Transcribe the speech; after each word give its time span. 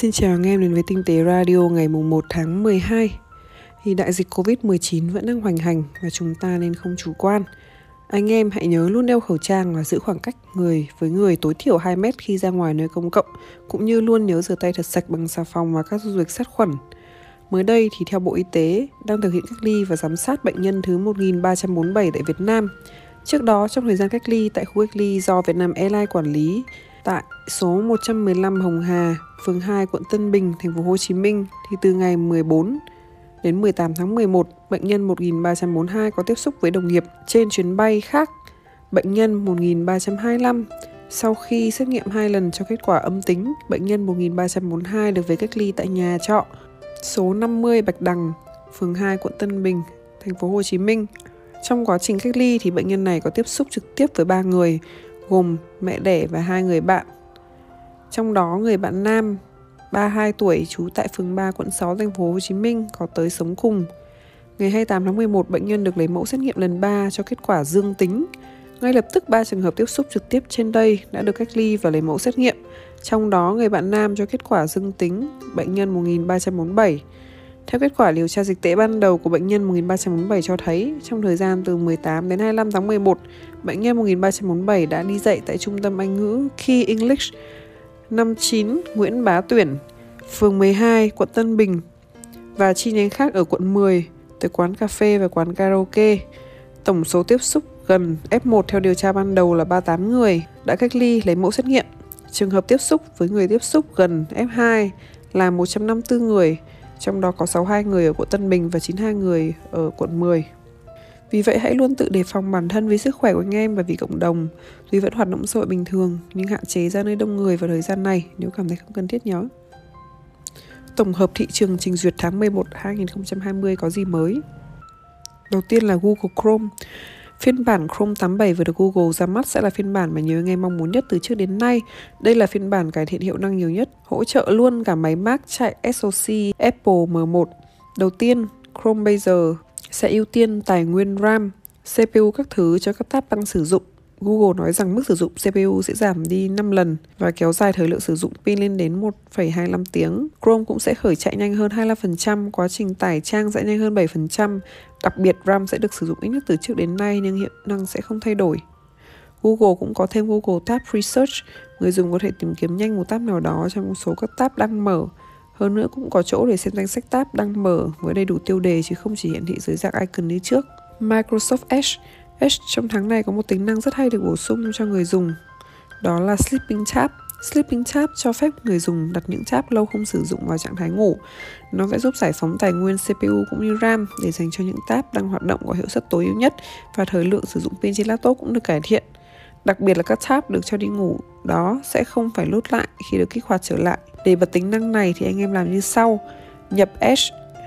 Xin 0.00 0.12
chào 0.12 0.34
anh 0.34 0.46
em 0.46 0.60
đến 0.60 0.74
với 0.74 0.82
Tinh 0.86 1.02
tế 1.06 1.24
Radio 1.24 1.58
ngày 1.58 1.88
mùng 1.88 2.10
1 2.10 2.24
tháng 2.28 2.62
12 2.62 3.18
Thì 3.84 3.94
đại 3.94 4.12
dịch 4.12 4.26
Covid-19 4.30 5.12
vẫn 5.12 5.26
đang 5.26 5.40
hoành 5.40 5.56
hành 5.56 5.82
và 6.02 6.10
chúng 6.10 6.34
ta 6.34 6.58
nên 6.58 6.74
không 6.74 6.94
chủ 6.98 7.12
quan. 7.18 7.42
Anh 8.08 8.30
em 8.30 8.50
hãy 8.50 8.66
nhớ 8.66 8.88
luôn 8.88 9.06
đeo 9.06 9.20
khẩu 9.20 9.38
trang 9.38 9.74
và 9.76 9.84
giữ 9.84 9.98
khoảng 9.98 10.18
cách 10.18 10.36
người 10.54 10.88
với 10.98 11.10
người 11.10 11.36
tối 11.36 11.54
thiểu 11.58 11.76
2 11.76 11.96
mét 11.96 12.18
khi 12.18 12.38
ra 12.38 12.50
ngoài 12.50 12.74
nơi 12.74 12.88
công 12.88 13.10
cộng, 13.10 13.26
Cũng 13.68 13.84
như 13.84 14.00
luôn 14.00 14.26
nhớ 14.26 14.42
rửa 14.42 14.54
tay 14.60 14.72
thật 14.72 14.86
sạch 14.86 15.10
bằng 15.10 15.28
xà 15.28 15.44
phòng 15.44 15.74
và 15.74 15.82
các 15.82 16.02
dung 16.02 16.18
dịch 16.18 16.30
sát 16.30 16.48
khuẩn. 16.48 16.70
Mới 17.50 17.62
đây 17.62 17.88
thì 17.98 18.04
theo 18.10 18.20
Bộ 18.20 18.34
Y 18.34 18.44
tế, 18.52 18.86
đang 19.04 19.20
thực 19.20 19.32
hiện 19.32 19.44
cách 19.50 19.62
ly 19.62 19.84
và 19.84 19.96
giám 19.96 20.16
sát 20.16 20.44
bệnh 20.44 20.62
nhân 20.62 20.82
thứ 20.82 20.98
1347 20.98 22.10
tại 22.12 22.22
Việt 22.26 22.40
Nam. 22.40 22.68
Trước 23.24 23.42
đó, 23.42 23.68
trong 23.68 23.84
thời 23.84 23.96
gian 23.96 24.08
cách 24.08 24.28
ly 24.28 24.48
tại 24.54 24.64
khu 24.64 24.86
cách 24.86 24.96
ly 24.96 25.20
do 25.20 25.42
Việt 25.42 25.56
Nam 25.56 25.74
Airlines 25.74 26.10
quản 26.10 26.32
lý 26.32 26.62
tại 27.04 27.22
số 27.48 27.80
115 27.80 28.60
Hồng 28.60 28.80
Hà, 28.80 29.16
phường 29.46 29.60
2, 29.60 29.86
quận 29.86 30.02
Tân 30.10 30.32
Bình, 30.32 30.52
thành 30.60 30.74
phố 30.76 30.82
Hồ 30.82 30.96
Chí 30.96 31.14
Minh 31.14 31.46
thì 31.70 31.76
từ 31.82 31.92
ngày 31.92 32.16
14 32.16 32.78
đến 33.42 33.60
18 33.60 33.94
tháng 33.94 34.14
11, 34.14 34.48
bệnh 34.70 34.86
nhân 34.86 35.02
1342 35.02 36.10
có 36.10 36.22
tiếp 36.22 36.34
xúc 36.34 36.54
với 36.60 36.70
đồng 36.70 36.88
nghiệp 36.88 37.04
trên 37.26 37.50
chuyến 37.50 37.76
bay 37.76 38.00
khác. 38.00 38.30
Bệnh 38.92 39.14
nhân 39.14 39.44
1325 39.44 40.64
sau 41.10 41.34
khi 41.34 41.70
xét 41.70 41.88
nghiệm 41.88 42.06
hai 42.06 42.28
lần 42.28 42.50
cho 42.50 42.64
kết 42.68 42.82
quả 42.82 42.98
âm 42.98 43.22
tính, 43.22 43.52
bệnh 43.68 43.84
nhân 43.84 44.06
1342 44.06 45.12
được 45.12 45.28
về 45.28 45.36
cách 45.36 45.56
ly 45.56 45.72
tại 45.72 45.88
nhà 45.88 46.18
trọ 46.22 46.46
số 47.02 47.34
50 47.34 47.82
Bạch 47.82 48.00
Đằng, 48.00 48.32
phường 48.78 48.94
2, 48.94 49.16
quận 49.16 49.34
Tân 49.38 49.62
Bình, 49.62 49.82
thành 50.24 50.34
phố 50.34 50.48
Hồ 50.48 50.62
Chí 50.62 50.78
Minh. 50.78 51.06
Trong 51.62 51.86
quá 51.86 51.98
trình 51.98 52.18
cách 52.18 52.36
ly 52.36 52.58
thì 52.58 52.70
bệnh 52.70 52.88
nhân 52.88 53.04
này 53.04 53.20
có 53.20 53.30
tiếp 53.30 53.48
xúc 53.48 53.66
trực 53.70 53.94
tiếp 53.94 54.06
với 54.14 54.24
ba 54.24 54.42
người, 54.42 54.78
gồm 55.30 55.56
mẹ 55.80 55.98
đẻ 55.98 56.26
và 56.26 56.40
hai 56.40 56.62
người 56.62 56.80
bạn. 56.80 57.06
Trong 58.10 58.34
đó 58.34 58.58
người 58.62 58.76
bạn 58.76 59.02
nam 59.02 59.36
32 59.92 60.32
tuổi 60.32 60.66
trú 60.68 60.88
tại 60.94 61.08
phường 61.16 61.36
3 61.36 61.50
quận 61.50 61.70
6 61.70 61.96
thành 61.96 62.10
phố 62.10 62.32
Hồ 62.32 62.40
Chí 62.40 62.54
Minh 62.54 62.86
có 62.98 63.06
tới 63.06 63.30
sống 63.30 63.56
cùng. 63.56 63.84
Ngày 64.58 64.70
28 64.70 65.04
tháng 65.04 65.16
11, 65.16 65.50
bệnh 65.50 65.66
nhân 65.66 65.84
được 65.84 65.98
lấy 65.98 66.08
mẫu 66.08 66.26
xét 66.26 66.40
nghiệm 66.40 66.58
lần 66.58 66.80
3 66.80 67.10
cho 67.10 67.22
kết 67.22 67.38
quả 67.46 67.64
dương 67.64 67.94
tính. 67.94 68.26
Ngay 68.80 68.92
lập 68.92 69.06
tức 69.12 69.28
3 69.28 69.44
trường 69.44 69.62
hợp 69.62 69.76
tiếp 69.76 69.86
xúc 69.86 70.06
trực 70.10 70.28
tiếp 70.28 70.44
trên 70.48 70.72
đây 70.72 71.00
đã 71.12 71.22
được 71.22 71.32
cách 71.32 71.48
ly 71.54 71.76
và 71.76 71.90
lấy 71.90 72.00
mẫu 72.00 72.18
xét 72.18 72.38
nghiệm. 72.38 72.56
Trong 73.02 73.30
đó 73.30 73.54
người 73.56 73.68
bạn 73.68 73.90
nam 73.90 74.16
cho 74.16 74.26
kết 74.26 74.44
quả 74.48 74.66
dương 74.66 74.92
tính 74.92 75.28
bệnh 75.54 75.74
nhân 75.74 75.88
1347. 75.90 77.02
Theo 77.66 77.78
kết 77.78 77.92
quả 77.96 78.12
điều 78.12 78.28
tra 78.28 78.44
dịch 78.44 78.60
tễ 78.60 78.76
ban 78.76 79.00
đầu 79.00 79.18
của 79.18 79.30
bệnh 79.30 79.46
nhân 79.46 79.64
1347 79.64 80.42
cho 80.42 80.56
thấy, 80.56 80.94
trong 81.02 81.22
thời 81.22 81.36
gian 81.36 81.62
từ 81.64 81.76
18 81.76 82.28
đến 82.28 82.38
25 82.38 82.70
tháng 82.70 82.86
11, 82.86 83.18
bệnh 83.62 83.80
nhân 83.80 83.96
1347 83.96 84.86
đã 84.86 85.02
đi 85.02 85.18
dạy 85.18 85.40
tại 85.46 85.58
trung 85.58 85.78
tâm 85.78 86.00
Anh 86.00 86.14
ngữ 86.14 86.48
Key 86.66 86.84
English 86.84 87.34
59 88.10 88.80
Nguyễn 88.94 89.24
Bá 89.24 89.40
Tuyển, 89.40 89.76
phường 90.30 90.58
12, 90.58 91.10
quận 91.10 91.28
Tân 91.34 91.56
Bình 91.56 91.80
và 92.56 92.72
chi 92.72 92.92
nhánh 92.92 93.10
khác 93.10 93.34
ở 93.34 93.44
quận 93.44 93.74
10 93.74 94.06
tới 94.40 94.48
quán 94.48 94.74
cà 94.74 94.86
phê 94.86 95.18
và 95.18 95.28
quán 95.28 95.54
karaoke. 95.54 96.18
Tổng 96.84 97.04
số 97.04 97.22
tiếp 97.22 97.42
xúc 97.42 97.64
gần 97.86 98.16
F1 98.30 98.62
theo 98.62 98.80
điều 98.80 98.94
tra 98.94 99.12
ban 99.12 99.34
đầu 99.34 99.54
là 99.54 99.64
38 99.64 100.10
người 100.10 100.42
đã 100.64 100.76
cách 100.76 100.96
ly 100.96 101.22
lấy 101.24 101.34
mẫu 101.34 101.50
xét 101.50 101.66
nghiệm. 101.66 101.84
Trường 102.32 102.50
hợp 102.50 102.68
tiếp 102.68 102.80
xúc 102.80 103.02
với 103.18 103.28
người 103.28 103.48
tiếp 103.48 103.62
xúc 103.62 103.86
gần 103.96 104.24
F2 104.30 104.88
là 105.32 105.50
154 105.50 106.28
người, 106.28 106.58
trong 107.00 107.20
đó 107.20 107.30
có 107.30 107.46
62 107.46 107.84
người 107.84 108.06
ở 108.06 108.12
quận 108.12 108.28
Tân 108.30 108.48
Bình 108.48 108.70
và 108.70 108.78
92 108.78 109.14
người 109.14 109.54
ở 109.70 109.90
quận 109.96 110.20
10. 110.20 110.44
Vì 111.30 111.42
vậy 111.42 111.58
hãy 111.58 111.74
luôn 111.74 111.94
tự 111.94 112.08
đề 112.08 112.22
phòng 112.22 112.50
bản 112.50 112.68
thân 112.68 112.88
vì 112.88 112.98
sức 112.98 113.16
khỏe 113.16 113.32
của 113.34 113.40
anh 113.40 113.54
em 113.54 113.74
và 113.74 113.82
vì 113.82 113.96
cộng 113.96 114.18
đồng. 114.18 114.48
Tuy 114.90 114.98
vẫn 114.98 115.12
hoạt 115.12 115.28
động 115.28 115.46
xã 115.46 115.58
hội 115.58 115.66
bình 115.66 115.84
thường, 115.84 116.18
nhưng 116.34 116.46
hạn 116.46 116.64
chế 116.66 116.88
ra 116.88 117.02
nơi 117.02 117.16
đông 117.16 117.36
người 117.36 117.56
vào 117.56 117.68
thời 117.68 117.82
gian 117.82 118.02
này 118.02 118.26
nếu 118.38 118.50
cảm 118.50 118.68
thấy 118.68 118.76
không 118.76 118.92
cần 118.92 119.08
thiết 119.08 119.26
nhớ. 119.26 119.48
Tổng 120.96 121.12
hợp 121.12 121.30
thị 121.34 121.46
trường 121.46 121.78
trình 121.78 121.96
duyệt 121.96 122.14
tháng 122.18 122.38
11 122.38 122.66
2020 122.72 123.76
có 123.76 123.90
gì 123.90 124.04
mới? 124.04 124.40
Đầu 125.50 125.60
tiên 125.68 125.84
là 125.84 125.94
Google 126.02 126.34
Chrome. 126.42 126.68
Phiên 127.40 127.64
bản 127.64 127.86
Chrome 127.96 128.14
87 128.18 128.54
vừa 128.54 128.64
được 128.64 128.76
Google 128.76 129.12
ra 129.12 129.26
mắt 129.26 129.46
sẽ 129.46 129.60
là 129.60 129.70
phiên 129.70 129.92
bản 129.92 130.14
mà 130.14 130.20
nhiều 130.20 130.38
anh 130.38 130.48
em 130.50 130.62
mong 130.62 130.76
muốn 130.76 130.90
nhất 130.90 131.04
từ 131.08 131.18
trước 131.22 131.34
đến 131.34 131.58
nay. 131.58 131.80
Đây 132.20 132.34
là 132.34 132.46
phiên 132.46 132.70
bản 132.70 132.90
cải 132.90 133.06
thiện 133.06 133.20
hiệu 133.20 133.36
năng 133.36 133.56
nhiều 133.56 133.70
nhất, 133.70 133.90
hỗ 134.04 134.24
trợ 134.24 134.46
luôn 134.50 134.84
cả 134.84 134.94
máy 134.94 135.16
Mac 135.16 135.40
chạy 135.46 135.76
SoC 135.94 136.34
Apple 136.58 136.92
M1. 136.92 137.44
Đầu 137.98 138.10
tiên, 138.10 138.46
Chrome 138.82 139.04
bây 139.04 139.18
giờ 139.18 139.54
sẽ 139.90 140.08
ưu 140.08 140.24
tiên 140.24 140.62
tài 140.62 140.84
nguyên 140.84 141.16
RAM, 141.18 141.50
CPU 141.96 142.30
các 142.30 142.50
thứ 142.50 142.78
cho 142.78 142.92
các 142.92 143.08
tab 143.08 143.24
tăng 143.28 143.46
sử 143.46 143.64
dụng. 143.64 143.82
Google 144.20 144.54
nói 144.56 144.72
rằng 144.72 144.94
mức 144.94 145.02
sử 145.06 145.14
dụng 145.14 145.32
CPU 145.34 145.82
sẽ 145.82 145.94
giảm 145.94 146.26
đi 146.26 146.48
5 146.48 146.70
lần 146.70 146.96
và 147.18 147.30
kéo 147.30 147.52
dài 147.52 147.72
thời 147.72 147.88
lượng 147.88 148.00
sử 148.00 148.16
dụng 148.16 148.32
pin 148.44 148.58
lên 148.58 148.76
đến 148.76 149.00
1,25 149.00 149.84
tiếng. 149.92 150.28
Chrome 150.42 150.64
cũng 150.64 150.78
sẽ 150.78 150.94
khởi 150.94 151.16
chạy 151.16 151.36
nhanh 151.36 151.54
hơn 151.54 151.70
25%, 151.70 152.50
quá 152.50 152.68
trình 152.68 152.94
tải 152.94 153.20
trang 153.20 153.52
sẽ 153.52 153.64
nhanh 153.64 153.78
hơn 153.78 153.94
7%. 153.94 154.60
Đặc 155.02 155.18
biệt 155.18 155.36
RAM 155.46 155.66
sẽ 155.66 155.78
được 155.78 155.94
sử 155.94 156.06
dụng 156.06 156.18
ít 156.20 156.28
nhất 156.28 156.42
từ 156.46 156.56
trước 156.56 156.74
đến 156.76 156.96
nay 156.96 157.20
nhưng 157.20 157.36
hiệu 157.36 157.50
năng 157.66 157.86
sẽ 157.86 158.00
không 158.00 158.20
thay 158.20 158.34
đổi. 158.34 158.60
Google 159.42 159.74
cũng 159.80 159.94
có 159.94 160.06
thêm 160.06 160.26
Google 160.26 160.60
Tab 160.66 160.80
Research, 160.92 161.32
người 161.80 161.90
dùng 161.90 162.12
có 162.12 162.18
thể 162.18 162.30
tìm 162.38 162.54
kiếm 162.54 162.76
nhanh 162.76 162.96
một 162.96 163.08
tab 163.08 163.22
nào 163.22 163.40
đó 163.40 163.68
trong 163.70 163.88
một 163.88 163.94
số 163.94 164.14
các 164.14 164.30
tab 164.36 164.56
đang 164.56 164.84
mở 164.84 165.06
hơn 165.60 165.74
nữa 165.74 165.86
cũng 165.92 166.10
có 166.10 166.22
chỗ 166.22 166.46
để 166.46 166.56
xem 166.56 166.74
danh 166.76 166.86
sách 166.86 167.10
tab 167.10 167.26
đang 167.32 167.62
mở 167.62 167.88
với 168.00 168.14
đầy 168.14 168.24
đủ 168.24 168.38
tiêu 168.38 168.60
đề 168.60 168.82
chứ 168.82 168.94
không 168.94 169.16
chỉ 169.16 169.30
hiển 169.30 169.46
thị 169.46 169.54
dưới 169.58 169.76
dạng 169.76 169.92
icon 170.00 170.28
như 170.28 170.38
trước. 170.38 170.66
Microsoft 171.00 171.64
Edge 171.68 171.88
Edge 172.38 172.56
trong 172.66 172.88
tháng 172.88 173.08
này 173.08 173.22
có 173.22 173.32
một 173.32 173.48
tính 173.48 173.66
năng 173.66 173.80
rất 173.80 173.94
hay 173.94 174.10
được 174.10 174.22
bổ 174.24 174.36
sung 174.36 174.70
cho 174.74 174.84
người 174.84 175.04
dùng. 175.04 175.32
Đó 176.02 176.20
là 176.20 176.36
Sleeping 176.36 176.84
Tab. 176.94 177.10
Sleeping 177.42 177.84
Tab 177.94 178.10
cho 178.16 178.32
phép 178.32 178.50
người 178.64 178.78
dùng 178.78 179.12
đặt 179.12 179.24
những 179.26 179.44
tab 179.50 179.64
lâu 179.70 179.86
không 179.86 180.04
sử 180.04 180.24
dụng 180.24 180.46
vào 180.46 180.58
trạng 180.58 180.76
thái 180.76 180.90
ngủ. 180.90 181.18
Nó 181.72 181.86
sẽ 181.90 181.98
giúp 181.98 182.16
giải 182.16 182.32
phóng 182.32 182.56
tài 182.58 182.72
nguyên 182.72 182.96
CPU 182.98 183.44
cũng 183.50 183.60
như 183.60 183.78
RAM 183.82 184.06
để 184.24 184.30
dành 184.30 184.50
cho 184.52 184.64
những 184.64 184.76
tab 184.88 185.04
đang 185.12 185.28
hoạt 185.28 185.42
động 185.42 185.60
có 185.66 185.72
hiệu 185.72 185.86
suất 185.88 186.10
tối 186.10 186.24
ưu 186.24 186.34
nhất 186.34 186.54
và 186.96 187.04
thời 187.04 187.24
lượng 187.24 187.46
sử 187.46 187.60
dụng 187.60 187.72
pin 187.82 187.94
trên 187.94 188.06
laptop 188.06 188.38
cũng 188.40 188.52
được 188.52 188.64
cải 188.64 188.80
thiện. 188.82 189.02
Đặc 189.64 189.80
biệt 189.80 189.96
là 189.96 190.02
các 190.02 190.18
tab 190.28 190.50
được 190.50 190.66
cho 190.66 190.76
đi 190.76 190.86
ngủ 190.86 191.20
đó 191.44 191.80
sẽ 191.84 192.04
không 192.04 192.30
phải 192.34 192.46
lút 192.46 192.72
lại 192.72 192.88
khi 193.10 193.18
được 193.18 193.30
kích 193.30 193.44
hoạt 193.44 193.62
trở 193.62 193.76
lại. 193.76 193.98
Để 194.24 194.36
bật 194.36 194.52
tính 194.52 194.70
năng 194.70 194.92
này 194.92 195.14
thì 195.16 195.26
anh 195.26 195.38
em 195.38 195.52
làm 195.52 195.72
như 195.72 195.80
sau. 195.80 196.20
Nhập 196.70 196.90
Edge 196.98 197.22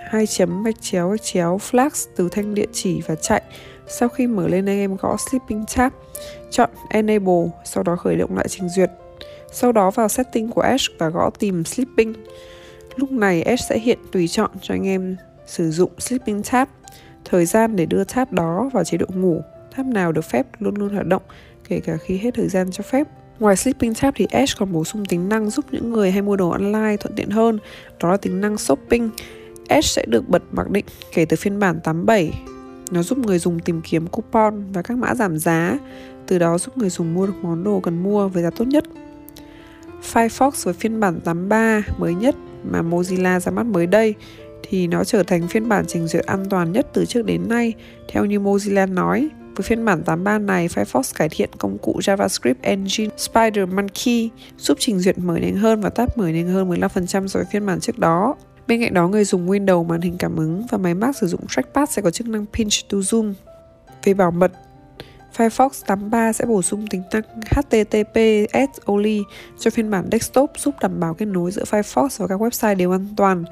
hai 0.09 0.27
chấm 0.27 0.63
gạch 0.63 0.81
chéo 0.81 1.09
gạch 1.09 1.23
chéo 1.23 1.59
flags 1.71 2.07
từ 2.15 2.29
thanh 2.31 2.53
địa 2.53 2.67
chỉ 2.73 3.01
và 3.07 3.15
chạy. 3.15 3.41
Sau 3.87 4.09
khi 4.09 4.27
mở 4.27 4.47
lên 4.47 4.65
anh 4.65 4.77
em 4.77 4.95
gõ 4.95 5.17
Sleeping 5.17 5.65
tab, 5.75 5.93
chọn 6.51 6.69
Enable, 6.89 7.49
sau 7.65 7.83
đó 7.83 7.95
khởi 7.95 8.15
động 8.15 8.37
lại 8.37 8.47
trình 8.49 8.69
duyệt. 8.69 8.89
Sau 9.53 9.71
đó 9.71 9.91
vào 9.91 10.07
setting 10.07 10.49
của 10.49 10.61
Edge 10.61 10.85
và 10.97 11.09
gõ 11.09 11.29
tìm 11.39 11.63
Sleeping. 11.63 12.13
Lúc 12.95 13.11
này 13.11 13.43
Edge 13.43 13.65
sẽ 13.69 13.79
hiện 13.79 13.99
tùy 14.11 14.27
chọn 14.27 14.51
cho 14.61 14.73
anh 14.73 14.87
em 14.87 15.15
sử 15.45 15.71
dụng 15.71 15.91
Sleeping 15.99 16.43
tab. 16.51 16.67
Thời 17.25 17.45
gian 17.45 17.75
để 17.75 17.85
đưa 17.85 18.03
tab 18.03 18.31
đó 18.31 18.69
vào 18.73 18.83
chế 18.83 18.97
độ 18.97 19.05
ngủ, 19.15 19.41
tab 19.75 19.85
nào 19.85 20.11
được 20.11 20.25
phép 20.25 20.47
luôn 20.59 20.75
luôn 20.75 20.93
hoạt 20.93 21.07
động, 21.07 21.21
kể 21.67 21.79
cả 21.79 21.97
khi 21.97 22.17
hết 22.17 22.31
thời 22.33 22.47
gian 22.47 22.71
cho 22.71 22.83
phép. 22.83 23.07
Ngoài 23.39 23.55
Sleeping 23.55 23.93
Tab 23.93 24.13
thì 24.17 24.27
Edge 24.31 24.53
còn 24.57 24.71
bổ 24.71 24.83
sung 24.83 25.05
tính 25.05 25.29
năng 25.29 25.49
giúp 25.49 25.65
những 25.71 25.93
người 25.93 26.11
hay 26.11 26.21
mua 26.21 26.35
đồ 26.35 26.49
online 26.49 26.97
thuận 26.97 27.15
tiện 27.15 27.29
hơn, 27.29 27.59
đó 27.99 28.11
là 28.11 28.17
tính 28.17 28.41
năng 28.41 28.57
shopping. 28.57 29.09
Edge 29.67 29.87
sẽ 29.87 30.05
được 30.05 30.29
bật 30.29 30.43
mặc 30.51 30.69
định 30.69 30.85
kể 31.13 31.25
từ 31.25 31.37
phiên 31.37 31.59
bản 31.59 31.79
87. 31.83 32.31
Nó 32.91 33.03
giúp 33.03 33.17
người 33.17 33.39
dùng 33.39 33.59
tìm 33.59 33.81
kiếm 33.81 34.07
coupon 34.07 34.71
và 34.73 34.81
các 34.81 34.97
mã 34.97 35.15
giảm 35.15 35.37
giá, 35.37 35.77
từ 36.27 36.39
đó 36.39 36.57
giúp 36.57 36.77
người 36.77 36.89
dùng 36.89 37.13
mua 37.13 37.27
được 37.27 37.33
món 37.41 37.63
đồ 37.63 37.79
cần 37.79 38.03
mua 38.03 38.27
với 38.27 38.43
giá 38.43 38.49
tốt 38.49 38.65
nhất. 38.65 38.83
Firefox 40.13 40.51
với 40.63 40.73
phiên 40.73 40.99
bản 40.99 41.19
83 41.21 41.83
mới 41.97 42.13
nhất 42.13 42.35
mà 42.63 42.81
Mozilla 42.81 43.39
ra 43.39 43.51
mắt 43.51 43.65
mới 43.65 43.87
đây 43.87 44.15
thì 44.63 44.87
nó 44.87 45.03
trở 45.03 45.23
thành 45.23 45.47
phiên 45.47 45.69
bản 45.69 45.85
trình 45.87 46.07
duyệt 46.07 46.25
an 46.25 46.45
toàn 46.49 46.71
nhất 46.71 46.87
từ 46.93 47.05
trước 47.05 47.25
đến 47.25 47.49
nay, 47.49 47.73
theo 48.07 48.25
như 48.25 48.39
Mozilla 48.39 48.93
nói. 48.93 49.29
Với 49.55 49.63
phiên 49.63 49.85
bản 49.85 50.03
83 50.03 50.39
này, 50.39 50.67
Firefox 50.67 51.13
cải 51.15 51.29
thiện 51.29 51.49
công 51.57 51.77
cụ 51.77 51.99
JavaScript 52.01 52.55
Engine 52.61 53.09
Spider 53.17 53.69
Monkey 53.73 54.29
giúp 54.57 54.77
trình 54.81 54.99
duyệt 54.99 55.17
mở 55.17 55.35
nhanh 55.35 55.55
hơn 55.55 55.81
và 55.81 55.89
tab 55.89 56.09
mở 56.15 56.27
nhanh 56.27 56.47
hơn 56.47 56.69
15% 56.69 57.27
so 57.27 57.39
với 57.39 57.45
phiên 57.51 57.65
bản 57.65 57.79
trước 57.79 57.99
đó. 57.99 58.35
Bên 58.67 58.81
cạnh 58.81 58.93
đó, 58.93 59.07
người 59.07 59.25
dùng 59.25 59.49
Windows 59.49 59.83
màn 59.83 60.01
hình 60.01 60.17
cảm 60.17 60.35
ứng 60.35 60.65
và 60.71 60.77
máy 60.77 60.93
Mac 60.93 61.15
sử 61.17 61.27
dụng 61.27 61.47
trackpad 61.49 61.89
sẽ 61.89 62.01
có 62.01 62.11
chức 62.11 62.27
năng 62.27 62.45
Pinch 62.45 62.73
to 62.89 62.97
Zoom. 62.97 63.33
Về 64.03 64.13
bảo 64.13 64.31
mật, 64.31 64.51
Firefox 65.37 65.69
83 65.87 66.33
sẽ 66.33 66.45
bổ 66.45 66.61
sung 66.61 66.87
tính 66.87 67.03
năng 67.11 67.23
HTTPS 67.45 68.81
only 68.85 69.23
cho 69.59 69.71
phiên 69.71 69.91
bản 69.91 70.07
desktop 70.11 70.51
giúp 70.57 70.75
đảm 70.81 70.99
bảo 70.99 71.13
kết 71.13 71.25
nối 71.25 71.51
giữa 71.51 71.63
Firefox 71.63 72.07
và 72.17 72.27
các 72.27 72.41
website 72.41 72.75
đều 72.75 72.91
an 72.91 73.07
toàn. 73.17 73.45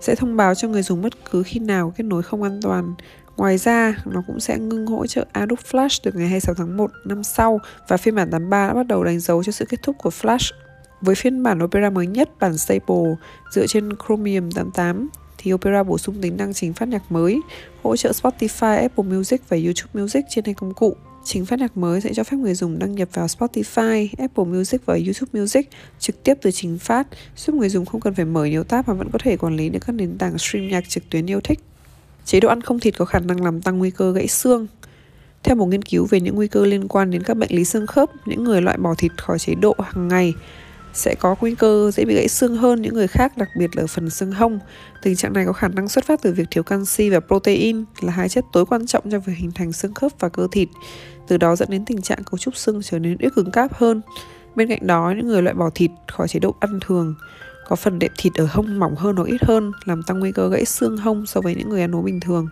Sẽ 0.00 0.14
thông 0.14 0.36
báo 0.36 0.54
cho 0.54 0.68
người 0.68 0.82
dùng 0.82 1.02
bất 1.02 1.12
cứ 1.30 1.42
khi 1.42 1.60
nào 1.60 1.92
kết 1.96 2.04
nối 2.04 2.22
không 2.22 2.42
an 2.42 2.60
toàn. 2.62 2.94
Ngoài 3.36 3.58
ra, 3.58 3.96
nó 4.04 4.22
cũng 4.26 4.40
sẽ 4.40 4.58
ngưng 4.58 4.86
hỗ 4.86 5.06
trợ 5.06 5.26
Adobe 5.32 5.62
Flash 5.70 6.00
từ 6.02 6.12
ngày 6.14 6.28
26 6.28 6.54
tháng 6.54 6.76
1 6.76 6.90
năm 7.04 7.24
sau 7.24 7.60
và 7.88 7.96
phiên 7.96 8.14
bản 8.14 8.30
83 8.30 8.68
đã 8.68 8.74
bắt 8.74 8.86
đầu 8.86 9.04
đánh 9.04 9.20
dấu 9.20 9.44
cho 9.44 9.52
sự 9.52 9.64
kết 9.68 9.82
thúc 9.82 9.96
của 10.02 10.10
Flash. 10.10 10.52
Với 11.00 11.14
phiên 11.14 11.42
bản 11.42 11.64
Opera 11.64 11.90
mới 11.90 12.06
nhất, 12.06 12.28
bản 12.40 12.58
Stable 12.58 13.14
dựa 13.50 13.66
trên 13.66 13.90
Chromium 14.06 14.50
88, 14.50 15.08
thì 15.44 15.52
Opera 15.52 15.82
bổ 15.82 15.98
sung 15.98 16.14
tính 16.20 16.36
năng 16.36 16.54
chỉnh 16.54 16.72
phát 16.72 16.88
nhạc 16.88 17.12
mới, 17.12 17.40
hỗ 17.82 17.96
trợ 17.96 18.12
Spotify, 18.22 18.80
Apple 18.80 19.04
Music 19.04 19.48
và 19.48 19.56
YouTube 19.56 20.02
Music 20.02 20.24
trên 20.30 20.44
hai 20.44 20.54
công 20.54 20.74
cụ. 20.74 20.96
Chính 21.24 21.46
phát 21.46 21.58
nhạc 21.58 21.76
mới 21.76 22.00
sẽ 22.00 22.14
cho 22.14 22.24
phép 22.24 22.36
người 22.36 22.54
dùng 22.54 22.78
đăng 22.78 22.94
nhập 22.94 23.08
vào 23.12 23.26
Spotify, 23.26 24.08
Apple 24.18 24.44
Music 24.44 24.86
và 24.86 24.94
YouTube 24.94 25.40
Music 25.40 25.70
trực 25.98 26.22
tiếp 26.22 26.34
từ 26.42 26.50
chính 26.50 26.78
phát, 26.78 27.06
giúp 27.36 27.54
người 27.54 27.68
dùng 27.68 27.86
không 27.86 28.00
cần 28.00 28.14
phải 28.14 28.24
mở 28.24 28.44
nhiều 28.44 28.64
tab 28.64 28.88
mà 28.88 28.94
vẫn 28.94 29.10
có 29.12 29.18
thể 29.22 29.36
quản 29.36 29.56
lý 29.56 29.68
được 29.68 29.78
các 29.86 29.92
nền 29.92 30.18
tảng 30.18 30.38
stream 30.38 30.68
nhạc 30.68 30.88
trực 30.88 31.10
tuyến 31.10 31.26
yêu 31.26 31.40
thích. 31.40 31.60
Chế 32.24 32.40
độ 32.40 32.48
ăn 32.48 32.60
không 32.60 32.80
thịt 32.80 32.98
có 32.98 33.04
khả 33.04 33.18
năng 33.18 33.44
làm 33.44 33.62
tăng 33.62 33.78
nguy 33.78 33.90
cơ 33.90 34.12
gãy 34.12 34.28
xương. 34.28 34.66
Theo 35.42 35.56
một 35.56 35.66
nghiên 35.66 35.82
cứu 35.82 36.06
về 36.10 36.20
những 36.20 36.34
nguy 36.34 36.48
cơ 36.48 36.66
liên 36.66 36.88
quan 36.88 37.10
đến 37.10 37.22
các 37.22 37.36
bệnh 37.36 37.50
lý 37.52 37.64
xương 37.64 37.86
khớp, 37.86 38.10
những 38.26 38.44
người 38.44 38.62
loại 38.62 38.76
bỏ 38.78 38.94
thịt 38.94 39.12
khỏi 39.22 39.38
chế 39.38 39.54
độ 39.54 39.74
hàng 39.78 40.08
ngày 40.08 40.34
sẽ 40.94 41.14
có 41.14 41.36
nguy 41.40 41.54
cơ 41.54 41.90
dễ 41.94 42.04
bị 42.04 42.14
gãy 42.14 42.28
xương 42.28 42.56
hơn 42.56 42.82
những 42.82 42.94
người 42.94 43.06
khác, 43.06 43.36
đặc 43.36 43.48
biệt 43.58 43.76
là 43.76 43.82
ở 43.82 43.86
phần 43.86 44.10
xương 44.10 44.32
hông. 44.32 44.58
Tình 45.02 45.16
trạng 45.16 45.32
này 45.32 45.44
có 45.46 45.52
khả 45.52 45.68
năng 45.68 45.88
xuất 45.88 46.04
phát 46.04 46.22
từ 46.22 46.32
việc 46.32 46.48
thiếu 46.50 46.62
canxi 46.62 47.10
và 47.10 47.20
protein 47.20 47.84
là 48.00 48.12
hai 48.12 48.28
chất 48.28 48.44
tối 48.52 48.66
quan 48.66 48.86
trọng 48.86 49.10
cho 49.10 49.18
việc 49.18 49.32
hình 49.36 49.52
thành 49.54 49.72
xương 49.72 49.94
khớp 49.94 50.12
và 50.18 50.28
cơ 50.28 50.48
thịt. 50.52 50.68
Từ 51.28 51.36
đó 51.36 51.56
dẫn 51.56 51.70
đến 51.70 51.84
tình 51.84 52.02
trạng 52.02 52.24
cấu 52.24 52.38
trúc 52.38 52.56
xương 52.56 52.80
trở 52.82 52.98
nên 52.98 53.18
ít 53.18 53.32
cứng 53.36 53.50
cáp 53.50 53.74
hơn. 53.74 54.00
Bên 54.54 54.68
cạnh 54.68 54.86
đó, 54.86 55.14
những 55.16 55.28
người 55.28 55.42
loại 55.42 55.54
bỏ 55.54 55.70
thịt 55.74 55.90
khỏi 56.08 56.28
chế 56.28 56.40
độ 56.40 56.54
ăn 56.60 56.78
thường 56.86 57.14
có 57.68 57.76
phần 57.76 57.98
đệm 57.98 58.10
thịt 58.16 58.32
ở 58.34 58.46
hông 58.50 58.78
mỏng 58.78 58.94
hơn 58.96 59.16
hoặc 59.16 59.28
ít 59.28 59.44
hơn, 59.44 59.72
làm 59.84 60.02
tăng 60.02 60.20
nguy 60.20 60.32
cơ 60.32 60.48
gãy 60.48 60.64
xương 60.64 60.96
hông 60.96 61.26
so 61.26 61.40
với 61.40 61.54
những 61.54 61.68
người 61.68 61.80
ăn 61.80 61.94
uống 61.94 62.04
bình 62.04 62.20
thường. 62.20 62.48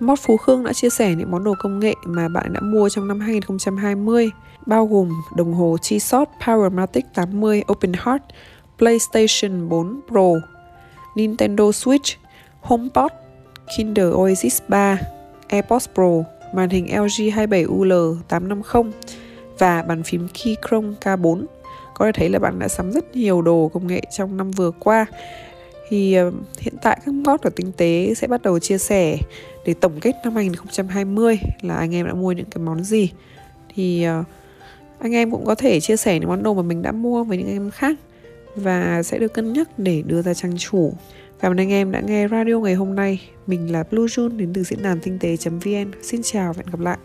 Mót 0.00 0.18
Phú 0.22 0.36
Khương 0.36 0.64
đã 0.64 0.72
chia 0.72 0.90
sẻ 0.90 1.14
những 1.14 1.30
món 1.30 1.44
đồ 1.44 1.54
công 1.58 1.80
nghệ 1.80 1.94
mà 2.04 2.28
bạn 2.28 2.52
đã 2.52 2.60
mua 2.60 2.88
trong 2.88 3.08
năm 3.08 3.20
2020, 3.20 4.30
bao 4.66 4.86
gồm 4.86 5.10
đồng 5.36 5.54
hồ 5.54 5.76
G-Shot 5.82 6.26
Powermatic 6.40 7.02
80 7.14 7.62
Open 7.72 7.92
Heart, 7.92 8.22
PlayStation 8.78 9.68
4 9.68 10.00
Pro, 10.08 10.30
Nintendo 11.16 11.64
Switch, 11.64 12.16
HomePod, 12.60 13.12
Kinder 13.76 14.06
Oasis 14.14 14.62
3, 14.68 14.98
AirPods 15.48 15.88
Pro, 15.94 16.10
màn 16.54 16.70
hình 16.70 16.86
LG 16.86 17.30
27UL 17.30 18.16
850 18.28 18.92
và 19.58 19.82
bàn 19.82 20.02
phím 20.02 20.28
Keychron 20.28 20.94
K4. 21.00 21.44
Có 21.94 22.04
thể 22.04 22.12
thấy 22.12 22.28
là 22.28 22.38
bạn 22.38 22.58
đã 22.58 22.68
sắm 22.68 22.92
rất 22.92 23.16
nhiều 23.16 23.42
đồ 23.42 23.70
công 23.72 23.86
nghệ 23.86 24.02
trong 24.16 24.36
năm 24.36 24.50
vừa 24.50 24.70
qua 24.70 25.06
thì 25.88 26.14
ờ, 26.14 26.32
hiện 26.60 26.74
tại 26.82 27.00
các 27.06 27.14
bot 27.24 27.42
ở 27.42 27.50
tinh 27.56 27.72
tế 27.76 28.14
sẽ 28.16 28.26
bắt 28.26 28.42
đầu 28.42 28.58
chia 28.58 28.78
sẻ 28.78 29.18
để 29.66 29.74
tổng 29.74 30.00
kết 30.00 30.12
năm 30.24 30.34
2020 30.34 31.38
là 31.60 31.76
anh 31.76 31.94
em 31.94 32.06
đã 32.06 32.14
mua 32.14 32.32
những 32.32 32.50
cái 32.50 32.64
món 32.64 32.84
gì 32.84 33.10
thì 33.74 34.04
ờ, 34.04 34.24
anh 34.98 35.14
em 35.14 35.30
cũng 35.30 35.44
có 35.44 35.54
thể 35.54 35.80
chia 35.80 35.96
sẻ 35.96 36.18
những 36.18 36.28
món 36.28 36.42
đồ 36.42 36.54
mà 36.54 36.62
mình 36.62 36.82
đã 36.82 36.92
mua 36.92 37.24
với 37.24 37.38
những 37.38 37.46
anh 37.46 37.56
em 37.56 37.70
khác 37.70 37.98
và 38.56 39.02
sẽ 39.02 39.18
được 39.18 39.34
cân 39.34 39.52
nhắc 39.52 39.78
để 39.78 40.02
đưa 40.06 40.22
ra 40.22 40.34
trang 40.34 40.56
chủ 40.58 40.92
Cảm 41.44 41.52
ơn 41.52 41.60
anh 41.60 41.72
em 41.72 41.92
đã 41.92 42.00
nghe 42.00 42.28
radio 42.28 42.58
ngày 42.60 42.74
hôm 42.74 42.94
nay. 42.94 43.20
Mình 43.46 43.72
là 43.72 43.84
Blue 43.90 44.04
June 44.04 44.36
đến 44.36 44.52
từ 44.54 44.62
diễn 44.62 44.82
đàn 44.82 45.00
tinh 45.00 45.18
tế.vn. 45.18 45.90
Xin 46.02 46.20
chào 46.24 46.52
và 46.52 46.62
hẹn 46.64 46.70
gặp 46.72 46.80
lại. 46.80 46.98